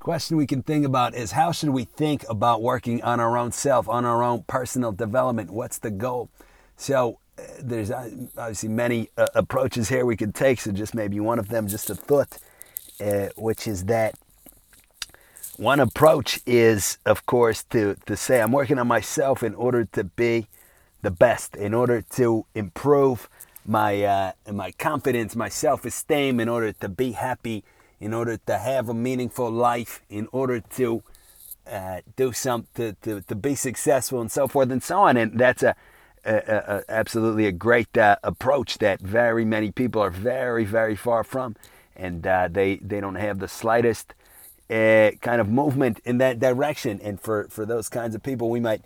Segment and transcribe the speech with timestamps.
[0.00, 3.52] question we can think about is how should we think about working on our own
[3.52, 5.50] self, on our own personal development?
[5.50, 6.30] What's the goal?
[6.76, 10.60] So uh, there's uh, obviously many uh, approaches here we could take.
[10.60, 12.38] So just maybe one of them, just a thought,
[12.98, 14.14] uh, which is that
[15.58, 20.04] one approach is, of course, to to say I'm working on myself in order to
[20.04, 20.46] be
[21.02, 23.28] the best, in order to improve
[23.66, 27.62] my uh, my confidence, my self esteem, in order to be happy
[28.00, 31.02] in order to have a meaningful life, in order to
[31.70, 35.16] uh, do something, to, to, to, be successful, and so forth and so on.
[35.16, 35.76] And that's a,
[36.24, 41.22] a, a absolutely a great uh, approach that very many people are very, very far
[41.22, 41.56] from,
[41.94, 44.14] and uh, they they don't have the slightest
[44.70, 47.00] uh, kind of movement in that direction.
[47.02, 48.82] And for for those kinds of people, we might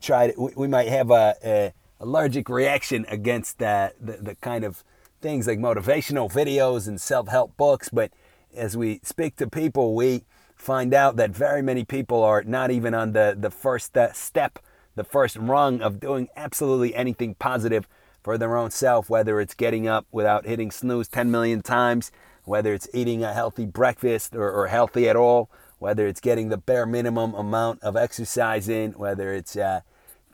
[0.00, 4.84] try to, we, we might have a, a allergic reaction against the, the kind of
[5.20, 8.12] things like motivational videos and self-help books, but
[8.58, 10.24] as we speak to people, we
[10.56, 14.58] find out that very many people are not even on the, the first step,
[14.96, 17.88] the first rung of doing absolutely anything positive
[18.22, 22.10] for their own self, whether it's getting up without hitting snooze 10 million times,
[22.44, 26.58] whether it's eating a healthy breakfast or, or healthy at all, whether it's getting the
[26.58, 29.80] bare minimum amount of exercise in, whether it's uh,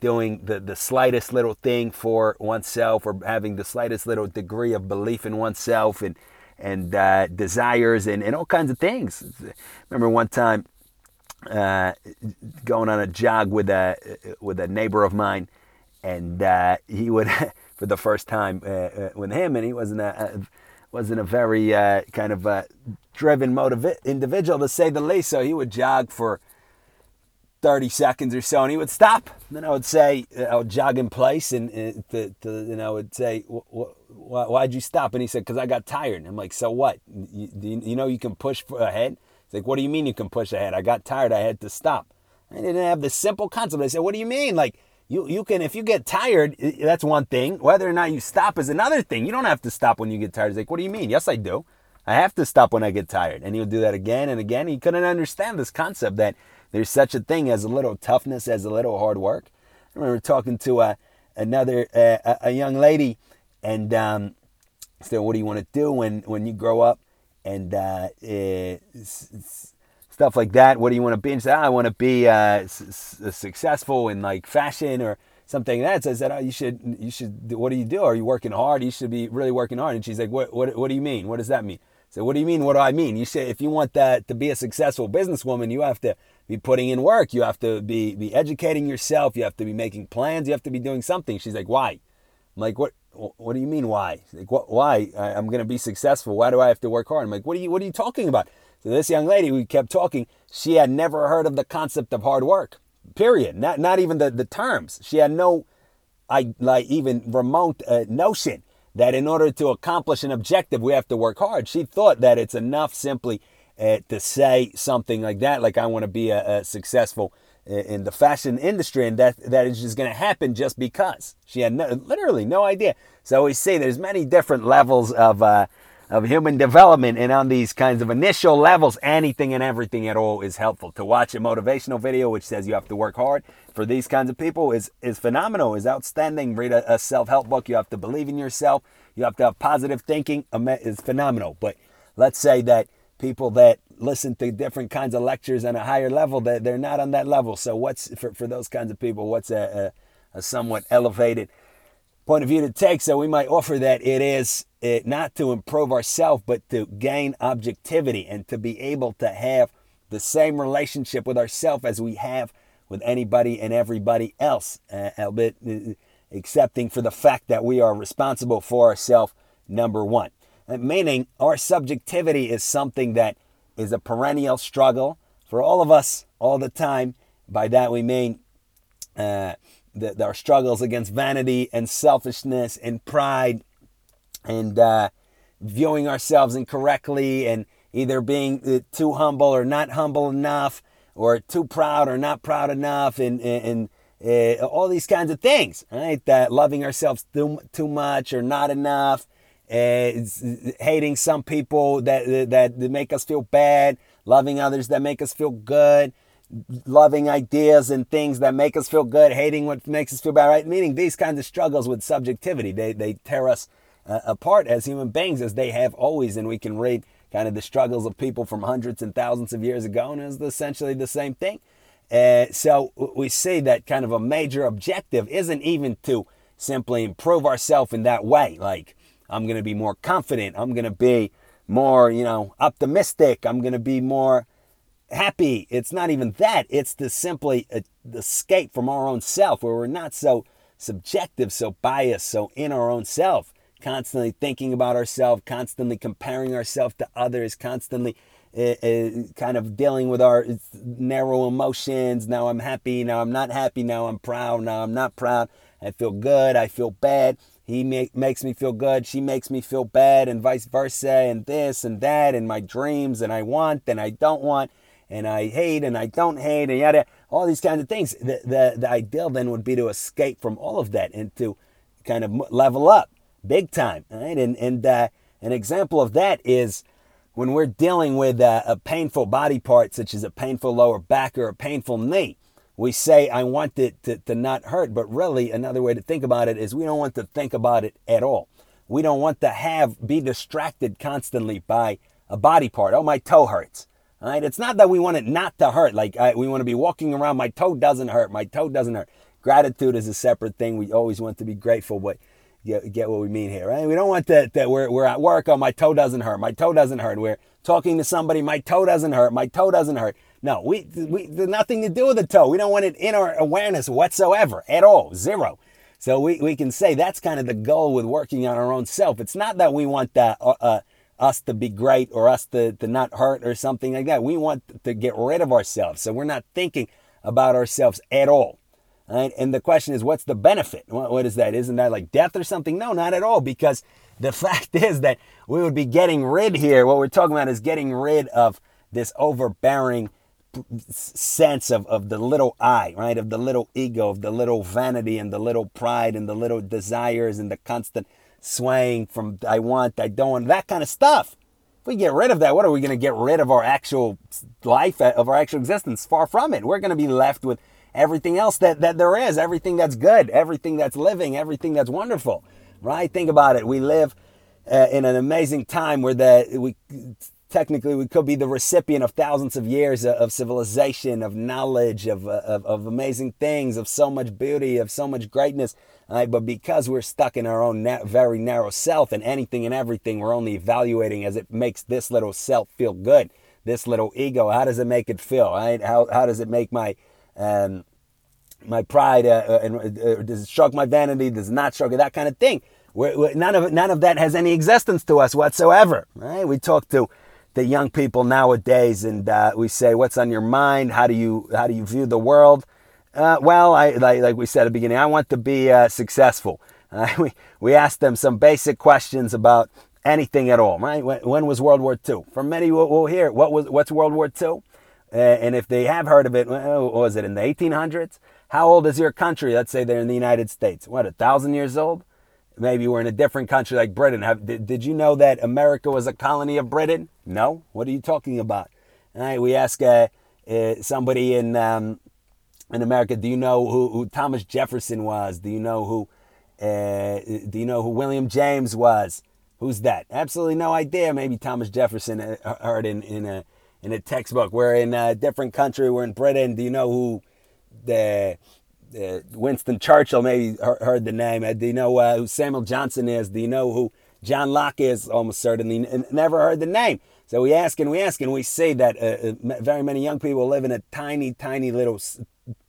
[0.00, 4.88] doing the, the slightest little thing for oneself or having the slightest little degree of
[4.88, 6.16] belief in oneself and
[6.58, 9.24] and uh, desires and, and all kinds of things.
[9.91, 10.64] Remember one time
[11.50, 11.92] uh,
[12.64, 13.97] going on a jog with a
[14.41, 15.48] with a neighbor of mine,
[16.02, 17.28] and uh, he would
[17.77, 20.42] for the first time uh, uh, with him, and he wasn't a,
[20.92, 22.47] wasn't a very uh, kind of
[23.12, 25.28] driven, motive individual to say the least.
[25.28, 26.41] So he would jog for
[27.62, 29.30] 30 seconds or so, and he would stop.
[29.50, 32.91] Then I would say, I would jog in place, and, and, to, to, and I
[32.91, 33.44] would say,
[34.15, 35.15] why'd you stop?
[35.15, 36.27] And he said, because I got tired.
[36.27, 36.98] I'm like, so what?
[37.33, 39.17] You, you, know you can push ahead?
[39.47, 40.75] He's like, what do you mean you can push ahead?
[40.75, 41.33] I got tired.
[41.33, 42.12] I had to stop.
[42.51, 43.83] I didn't have the simple concept.
[43.83, 44.55] I said, what do you mean?
[44.55, 44.77] Like,
[45.09, 47.59] you, you can, if you get tired, that's one thing.
[47.59, 49.27] Whether or not you stop is another thing.
[49.27, 50.49] You don't have to stop when you get tired.
[50.49, 51.11] He's like, what do you mean?
[51.11, 51.65] Yes, I do.
[52.06, 53.43] I have to stop when I get tired.
[53.43, 54.69] And he'll do that again and again.
[54.69, 56.37] He couldn't understand this concept that
[56.72, 59.47] there's such a thing as a little toughness, as a little hard work.
[59.94, 60.97] I remember talking to a,
[61.37, 63.17] another uh, a young lady,
[63.64, 64.34] and um,
[65.00, 67.00] said, "What do you want to do when when you grow up?"
[67.44, 68.76] And uh, uh,
[70.10, 70.78] stuff like that.
[70.78, 71.32] What do you want to be?
[71.32, 75.92] And said, oh, "I want to be uh, successful in like fashion or." something like
[75.92, 76.04] that.
[76.04, 77.52] So I said, "Oh, you should, you should.
[77.52, 78.02] What do you do?
[78.02, 78.82] Are you working hard?
[78.82, 81.28] You should be really working hard." And she's like, "What, what, what do you mean?
[81.28, 81.78] What does that mean?"
[82.14, 82.64] So what do you mean?
[82.64, 83.16] What do I mean?
[83.16, 86.56] You say if you want that to be a successful businesswoman, you have to be
[86.56, 87.34] putting in work.
[87.34, 89.36] You have to be be educating yourself.
[89.36, 90.46] You have to be making plans.
[90.46, 91.38] You have to be doing something.
[91.38, 91.91] She's like, why?
[91.91, 92.92] I'm like, what?
[93.14, 94.20] What do you mean why?
[94.32, 94.70] Like, what?
[94.70, 95.10] Why?
[95.16, 96.36] I'm going to be successful.
[96.36, 97.25] Why do I have to work hard?
[97.25, 97.70] I'm like, what are you?
[97.70, 98.48] What are you talking about?
[98.82, 100.26] So this young lady, we kept talking.
[100.50, 102.80] She had never heard of the concept of hard work.
[103.14, 103.56] Period.
[103.56, 105.00] Not not even the the terms.
[105.02, 105.66] She had no,
[106.28, 108.62] I like even remote uh, notion
[108.94, 111.69] that in order to accomplish an objective, we have to work hard.
[111.69, 113.41] She thought that it's enough simply
[113.78, 117.32] uh, to say something like that, like I want to be a, a, successful
[117.66, 121.60] in the fashion industry, and that that is just going to happen just because she
[121.60, 122.94] had no, literally no idea.
[123.22, 125.66] So we see there's many different levels of uh,
[126.10, 130.42] of human development, and on these kinds of initial levels, anything and everything at all
[130.42, 130.92] is helpful.
[130.92, 133.42] To watch a motivational video which says you have to work hard
[133.72, 136.54] for these kinds of people is is phenomenal, is outstanding.
[136.54, 137.69] Read a, a self help book.
[137.69, 138.82] You have to believe in yourself.
[139.14, 140.44] You have to have positive thinking.
[140.52, 141.56] Is phenomenal.
[141.60, 141.76] But
[142.16, 142.88] let's say that
[143.19, 147.00] people that listen to different kinds of lectures on a higher level that they're not
[147.00, 147.56] on that level.
[147.56, 149.93] So what's for, for those kinds of people what's a,
[150.34, 151.49] a, a somewhat elevated
[152.27, 153.00] point of view to take?
[153.00, 157.34] So we might offer that it is it not to improve ourselves but to gain
[157.41, 159.72] objectivity and to be able to have
[160.11, 162.53] the same relationship with ourselves as we have
[162.88, 165.94] with anybody and everybody else uh, albeit uh,
[166.34, 169.32] accepting for the fact that we are responsible for ourselves
[169.69, 170.31] number one.
[170.69, 173.37] Meaning our subjectivity is something that
[173.77, 177.15] is a perennial struggle for all of us all the time.
[177.49, 178.41] By that we mean
[179.17, 179.55] uh,
[179.94, 183.62] that our struggles against vanity and selfishness and pride
[184.44, 185.11] and uh,
[185.61, 190.82] viewing ourselves incorrectly and either being uh, too humble or not humble enough
[191.15, 193.88] or too proud or not proud enough and, and,
[194.23, 196.25] and uh, all these kinds of things, right?
[196.25, 199.27] That loving ourselves too, too much or not enough
[199.69, 205.50] hating some people that, that make us feel bad, loving others that make us feel
[205.50, 206.12] good,
[206.87, 210.46] loving ideas and things that make us feel good, hating what makes us feel bad,
[210.46, 210.66] right?
[210.66, 213.69] Meaning these kinds of struggles with subjectivity, they, they tear us
[214.06, 216.37] uh, apart as human beings as they have always.
[216.37, 219.64] And we can read kind of the struggles of people from hundreds and thousands of
[219.64, 221.58] years ago, and it's essentially the same thing.
[222.12, 226.26] Uh, so we see that kind of a major objective isn't even to
[226.56, 228.56] simply improve ourselves in that way.
[228.60, 228.94] Like,
[229.29, 230.56] I'm going to be more confident.
[230.59, 231.31] I'm going to be
[231.67, 233.47] more, you know, optimistic.
[233.47, 234.47] I'm going to be more
[235.11, 235.67] happy.
[235.71, 236.67] It's not even that.
[236.69, 237.81] It's to simply uh,
[238.12, 240.44] escape from our own self where we're not so
[240.76, 246.94] subjective, so biased, so in our own self, constantly thinking about ourselves, constantly comparing ourselves
[246.99, 248.17] to others, constantly
[248.56, 252.29] uh, uh, kind of dealing with our narrow emotions.
[252.29, 255.49] Now I'm happy, now I'm not happy, now I'm proud, now I'm not proud.
[255.82, 257.37] I feel good, I feel bad.
[257.64, 261.46] He make, makes me feel good, she makes me feel bad, and vice versa, and
[261.46, 264.70] this and that, and my dreams, and I want and I don't want
[265.11, 268.14] and I hate and I don't hate and yada, all these kinds of things.
[268.20, 271.56] The, the, the ideal then would be to escape from all of that and to
[272.05, 273.11] kind of level up
[273.46, 274.05] big time.
[274.10, 274.37] Right?
[274.37, 275.08] And, and uh,
[275.40, 276.84] an example of that is
[277.34, 281.37] when we're dealing with a, a painful body part, such as a painful lower back
[281.37, 282.37] or a painful knee.
[282.76, 286.25] We say, I want it to, to not hurt, but really, another way to think
[286.25, 288.49] about it is we don't want to think about it at all.
[288.88, 291.99] We don't want to have, be distracted constantly by
[292.29, 292.94] a body part.
[292.94, 293.87] Oh, my toe hurts.
[294.21, 294.43] Right?
[294.43, 295.93] It's not that we want it not to hurt.
[295.93, 298.94] Like I, we want to be walking around, my toe doesn't hurt, my toe doesn't
[298.94, 299.11] hurt.
[299.43, 300.79] Gratitude is a separate thing.
[300.79, 302.17] We always want to be grateful, but
[302.65, 303.87] get, get what we mean here, right?
[303.87, 306.53] We don't want that, that we're, we're at work, oh, my toe doesn't hurt, my
[306.53, 307.19] toe doesn't hurt.
[307.19, 310.17] We're talking to somebody, my toe doesn't hurt, my toe doesn't hurt.
[310.44, 312.49] No, we, we nothing to do with the toe.
[312.49, 315.58] We don't want it in our awareness whatsoever, at all, zero.
[315.99, 318.85] So we, we can say that's kind of the goal with working on our own
[318.85, 319.20] self.
[319.20, 320.81] It's not that we want that, uh, uh,
[321.19, 324.23] us to be great or us to, to not hurt or something like that.
[324.23, 326.02] We want to get rid of ourselves.
[326.02, 326.88] So we're not thinking
[327.23, 328.58] about ourselves at all.
[329.08, 329.32] Right?
[329.38, 330.85] And the question is, what's the benefit?
[330.88, 331.55] What, what is that?
[331.55, 332.76] Isn't that like death or something?
[332.76, 333.41] No, not at all.
[333.41, 333.82] Because
[334.20, 335.17] the fact is that
[335.49, 336.85] we would be getting rid here.
[336.85, 338.61] What we're talking about is getting rid of
[338.93, 340.11] this overbearing
[340.89, 343.17] sense of, of the little I, right?
[343.17, 346.61] Of the little ego, of the little vanity and the little pride and the little
[346.61, 348.06] desires and the constant
[348.41, 351.37] swaying from I want, I don't want, that kind of stuff.
[351.81, 353.62] If we get rid of that, what are we going to get rid of our
[353.62, 354.19] actual
[354.65, 356.06] life, uh, of our actual existence?
[356.06, 356.65] Far from it.
[356.65, 357.59] We're going to be left with
[357.95, 362.45] everything else that, that there is, everything that's good, everything that's living, everything that's wonderful,
[362.81, 363.12] right?
[363.12, 363.67] Think about it.
[363.67, 364.15] We live
[364.71, 366.77] uh, in an amazing time where the, we
[367.55, 372.27] technically we could be the recipient of thousands of years of civilization, of knowledge, of,
[372.27, 375.77] of, of amazing things, of so much beauty, of so much greatness.
[376.09, 376.29] Right?
[376.29, 380.19] But because we're stuck in our own na- very narrow self and anything and everything,
[380.19, 383.31] we're only evaluating as it makes this little self feel good.
[383.65, 385.53] This little ego, how does it make it feel?
[385.53, 385.81] Right?
[385.81, 386.97] How, how does it make my
[387.37, 387.85] um,
[388.67, 391.31] my pride uh, uh and uh, does it stroke my vanity?
[391.31, 391.93] Does it not stroke?
[391.93, 392.62] That kind of thing.
[392.95, 396.09] We're, we're, none of none of that has any existence to us whatsoever.
[396.17, 396.47] Right?
[396.47, 397.09] We talk to
[397.55, 400.93] the young people nowadays, and uh, we say, "What's on your mind?
[400.93, 402.67] How do you how do you view the world?"
[403.15, 405.89] Uh, well, I, like, like, we said at the beginning, I want to be uh,
[405.89, 406.61] successful.
[407.19, 409.69] We we ask them some basic questions about
[410.05, 410.79] anything at all.
[410.79, 411.05] Right?
[411.05, 412.25] When, when was World War II?
[412.33, 414.62] For many, we'll, we'll hear what was what's World War II,
[415.11, 418.19] and if they have heard of it, was it in the 1800s?
[418.49, 419.55] How old is your country?
[419.55, 420.87] Let's say they're in the United States.
[420.87, 422.05] What, a thousand years old?
[422.59, 424.23] Maybe we're in a different country like Britain.
[424.23, 427.09] Have, did, did you know that America was a colony of Britain?
[427.27, 427.62] No.
[427.73, 428.71] What are you talking about?
[429.15, 430.09] All right, we ask uh,
[430.49, 432.01] uh, somebody in um,
[432.73, 435.39] in America, do you know who, who, Thomas Jefferson was?
[435.39, 436.08] Do you know who
[436.61, 439.23] uh, do you know who William James was?
[439.61, 440.06] Who's that?
[440.11, 441.15] Absolutely no idea.
[441.15, 443.44] Maybe Thomas Jefferson uh, heard in in a
[443.82, 444.53] in a textbook.
[444.53, 445.91] We're in a different country.
[445.91, 446.55] We're in Britain.
[446.55, 447.23] Do you know who
[447.84, 448.39] the
[448.96, 451.44] uh, Winston Churchill, maybe heard the name.
[451.44, 453.29] Uh, do you know uh, who Samuel Johnson is?
[453.29, 455.08] Do you know who John Locke is?
[455.08, 457.01] Almost certainly never heard the name.
[457.27, 460.19] So we ask and we ask and we see that uh, uh very many young
[460.19, 462.01] people live in a tiny, tiny little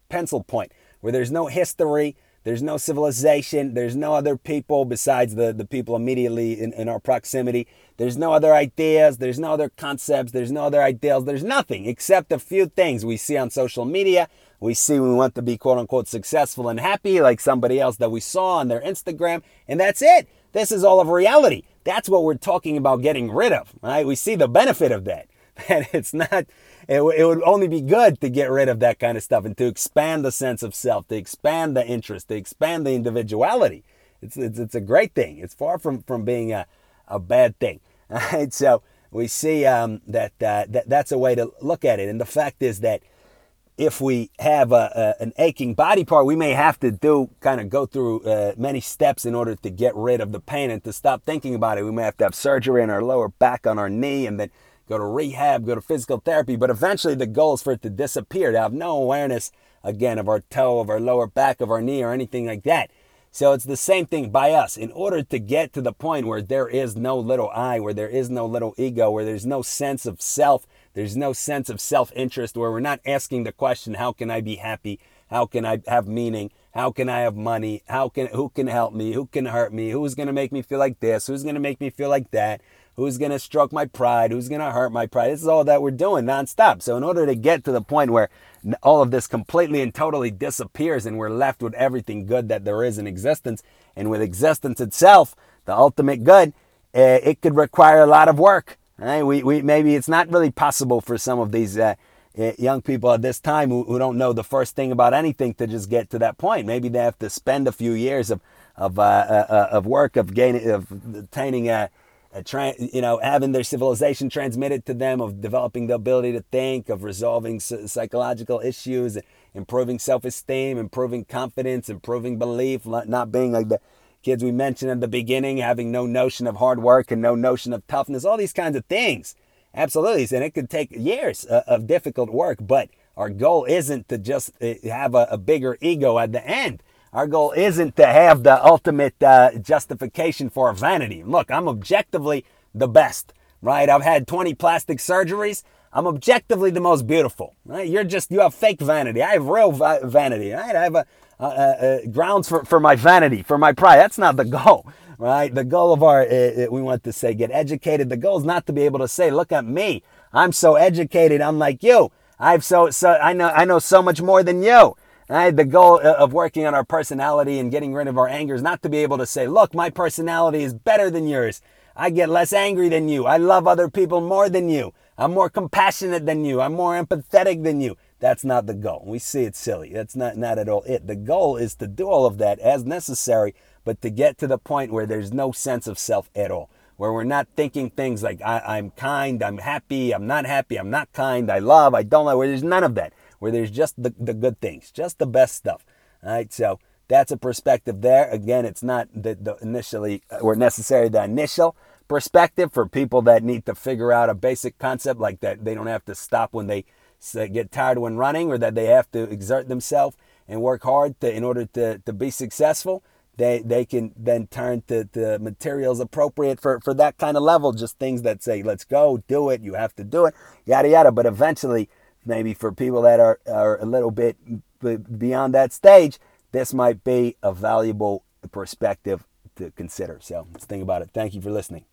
[0.09, 2.15] pencil point where there's no history,
[2.45, 3.73] there's no civilization.
[3.73, 7.67] There's no other people besides the, the people immediately in, in our proximity.
[7.97, 9.17] There's no other ideas.
[9.17, 10.31] There's no other concepts.
[10.31, 11.25] There's no other ideals.
[11.25, 14.29] There's nothing except a few things we see on social media.
[14.65, 18.11] We see we want to be quote unquote successful and happy like somebody else that
[18.11, 19.43] we saw on their Instagram.
[19.67, 20.27] And that's it.
[20.53, 21.63] This is all of reality.
[21.83, 24.07] That's what we're talking about getting rid of, right?
[24.07, 25.27] We see the benefit of that.
[25.69, 26.47] And it's not
[26.87, 29.55] it, it would only be good to get rid of that kind of stuff and
[29.57, 33.83] to expand the sense of self, to expand the interest, to expand the individuality.
[34.21, 35.37] It's, it's, it's a great thing.
[35.37, 36.65] It's far from, from being a,
[37.07, 37.79] a bad thing.
[38.07, 38.53] Right?
[38.53, 42.07] So we see um, that, uh, that that's a way to look at it.
[42.07, 43.01] And the fact is that
[43.77, 47.59] if we have a, a, an aching body part, we may have to do kind
[47.59, 50.83] of go through uh, many steps in order to get rid of the pain and
[50.83, 51.83] to stop thinking about it.
[51.83, 54.49] We may have to have surgery on our lower back, on our knee, and then
[54.87, 56.55] go to rehab, go to physical therapy.
[56.55, 59.51] But eventually, the goal is for it to disappear, to have no awareness
[59.83, 62.89] again of our toe, of our lower back, of our knee, or anything like that.
[63.31, 64.77] So it's the same thing by us.
[64.77, 68.07] In order to get to the point where there is no little I, where there
[68.07, 70.65] is no little ego, where there's no sense of self,
[70.95, 74.39] there's no sense of self interest, where we're not asking the question, how can I
[74.39, 74.99] be happy?
[75.29, 76.51] How can I have meaning?
[76.73, 77.83] How can I have money?
[77.87, 79.11] How can who can help me?
[79.11, 79.91] Who can hurt me?
[79.91, 81.27] Who's gonna make me feel like this?
[81.27, 82.61] Who's gonna make me feel like that?
[82.95, 84.31] Who's gonna stroke my pride?
[84.31, 85.31] Who's gonna hurt my pride?
[85.31, 86.81] This is all that we're doing nonstop.
[86.81, 88.29] So in order to get to the point where
[88.81, 92.83] all of this completely and totally disappears and we're left with everything good that there
[92.83, 93.63] is in existence
[93.97, 95.35] and with existence itself,
[95.65, 96.53] the ultimate good,
[96.95, 98.77] uh, it could require a lot of work.
[98.97, 99.23] Right?
[99.23, 101.95] We, we maybe it's not really possible for some of these uh,
[102.37, 105.53] uh, young people at this time who, who don't know the first thing about anything
[105.55, 106.65] to just get to that point.
[106.65, 108.41] Maybe they have to spend a few years of
[108.77, 111.89] of uh, uh, uh of work of gaining of attaining a,
[112.33, 116.41] a tra- you know having their civilization transmitted to them of developing the ability to
[116.51, 119.17] think of resolving psychological issues
[119.53, 123.79] improving self-esteem improving confidence improving belief not being like the
[124.25, 127.71] kids we mentioned at the beginning having no notion of hard work and no notion
[127.71, 129.35] of toughness, all these kinds of things.
[129.75, 130.23] Absolutely.
[130.35, 134.51] And it could take years uh, of difficult work, but our goal isn't to just
[134.61, 136.81] uh, have a, bigger ego at the end.
[137.13, 141.23] Our goal isn't to have the ultimate uh, justification for vanity.
[141.23, 143.87] Look, I'm objectively the best, right?
[143.87, 145.63] I've had 20 plastic surgeries.
[145.93, 147.87] I'm objectively the most beautiful, right?
[147.87, 149.21] You're just, you have fake vanity.
[149.21, 150.75] I have real va- vanity, right?
[150.75, 151.05] I have a,
[151.39, 153.97] uh, uh, uh, grounds for, for my vanity, for my pride.
[153.97, 154.87] That's not the goal,
[155.17, 155.53] right?
[155.53, 158.09] The goal of our, uh, we want to say, get educated.
[158.09, 160.03] The goal is not to be able to say, look at me.
[160.31, 161.41] I'm so educated.
[161.41, 162.11] I'm like you.
[162.39, 164.95] I've so, so I know, I know so much more than you.
[165.27, 165.55] Right?
[165.55, 168.83] The goal of working on our personality and getting rid of our anger is not
[168.83, 171.61] to be able to say, look, my personality is better than yours.
[171.95, 173.25] I get less angry than you.
[173.25, 174.93] I love other people more than you.
[175.17, 176.61] I'm more compassionate than you.
[176.61, 177.97] I'm more empathetic than you.
[178.19, 179.03] That's not the goal.
[179.05, 179.91] We see it silly.
[179.93, 181.05] That's not, not at all it.
[181.07, 183.53] The goal is to do all of that as necessary,
[183.83, 187.11] but to get to the point where there's no sense of self at all, where
[187.11, 191.11] we're not thinking things like I, am kind, I'm happy, I'm not happy, I'm not
[191.11, 194.13] kind, I love, I don't love, where there's none of that, where there's just the,
[194.17, 195.85] the good things, just the best stuff.
[196.23, 198.29] All right, so that's a perspective there.
[198.29, 201.75] Again, it's not the, the initially uh, or necessary the initial
[202.07, 205.65] perspective for people that need to figure out a basic concept like that.
[205.65, 206.85] They don't have to stop when they
[207.33, 210.15] get tired when running or that they have to exert themselves
[210.47, 213.03] and work hard to, in order to, to be successful,
[213.37, 217.73] they, they can then turn to, to materials appropriate for, for that kind of level.
[217.73, 221.11] Just things that say, let's go, do it, you have to do it, yada, yada.
[221.11, 221.89] But eventually,
[222.25, 224.37] maybe for people that are, are a little bit
[225.19, 226.19] beyond that stage,
[226.51, 230.19] this might be a valuable perspective to consider.
[230.21, 231.09] So let's think about it.
[231.13, 231.85] Thank you for listening.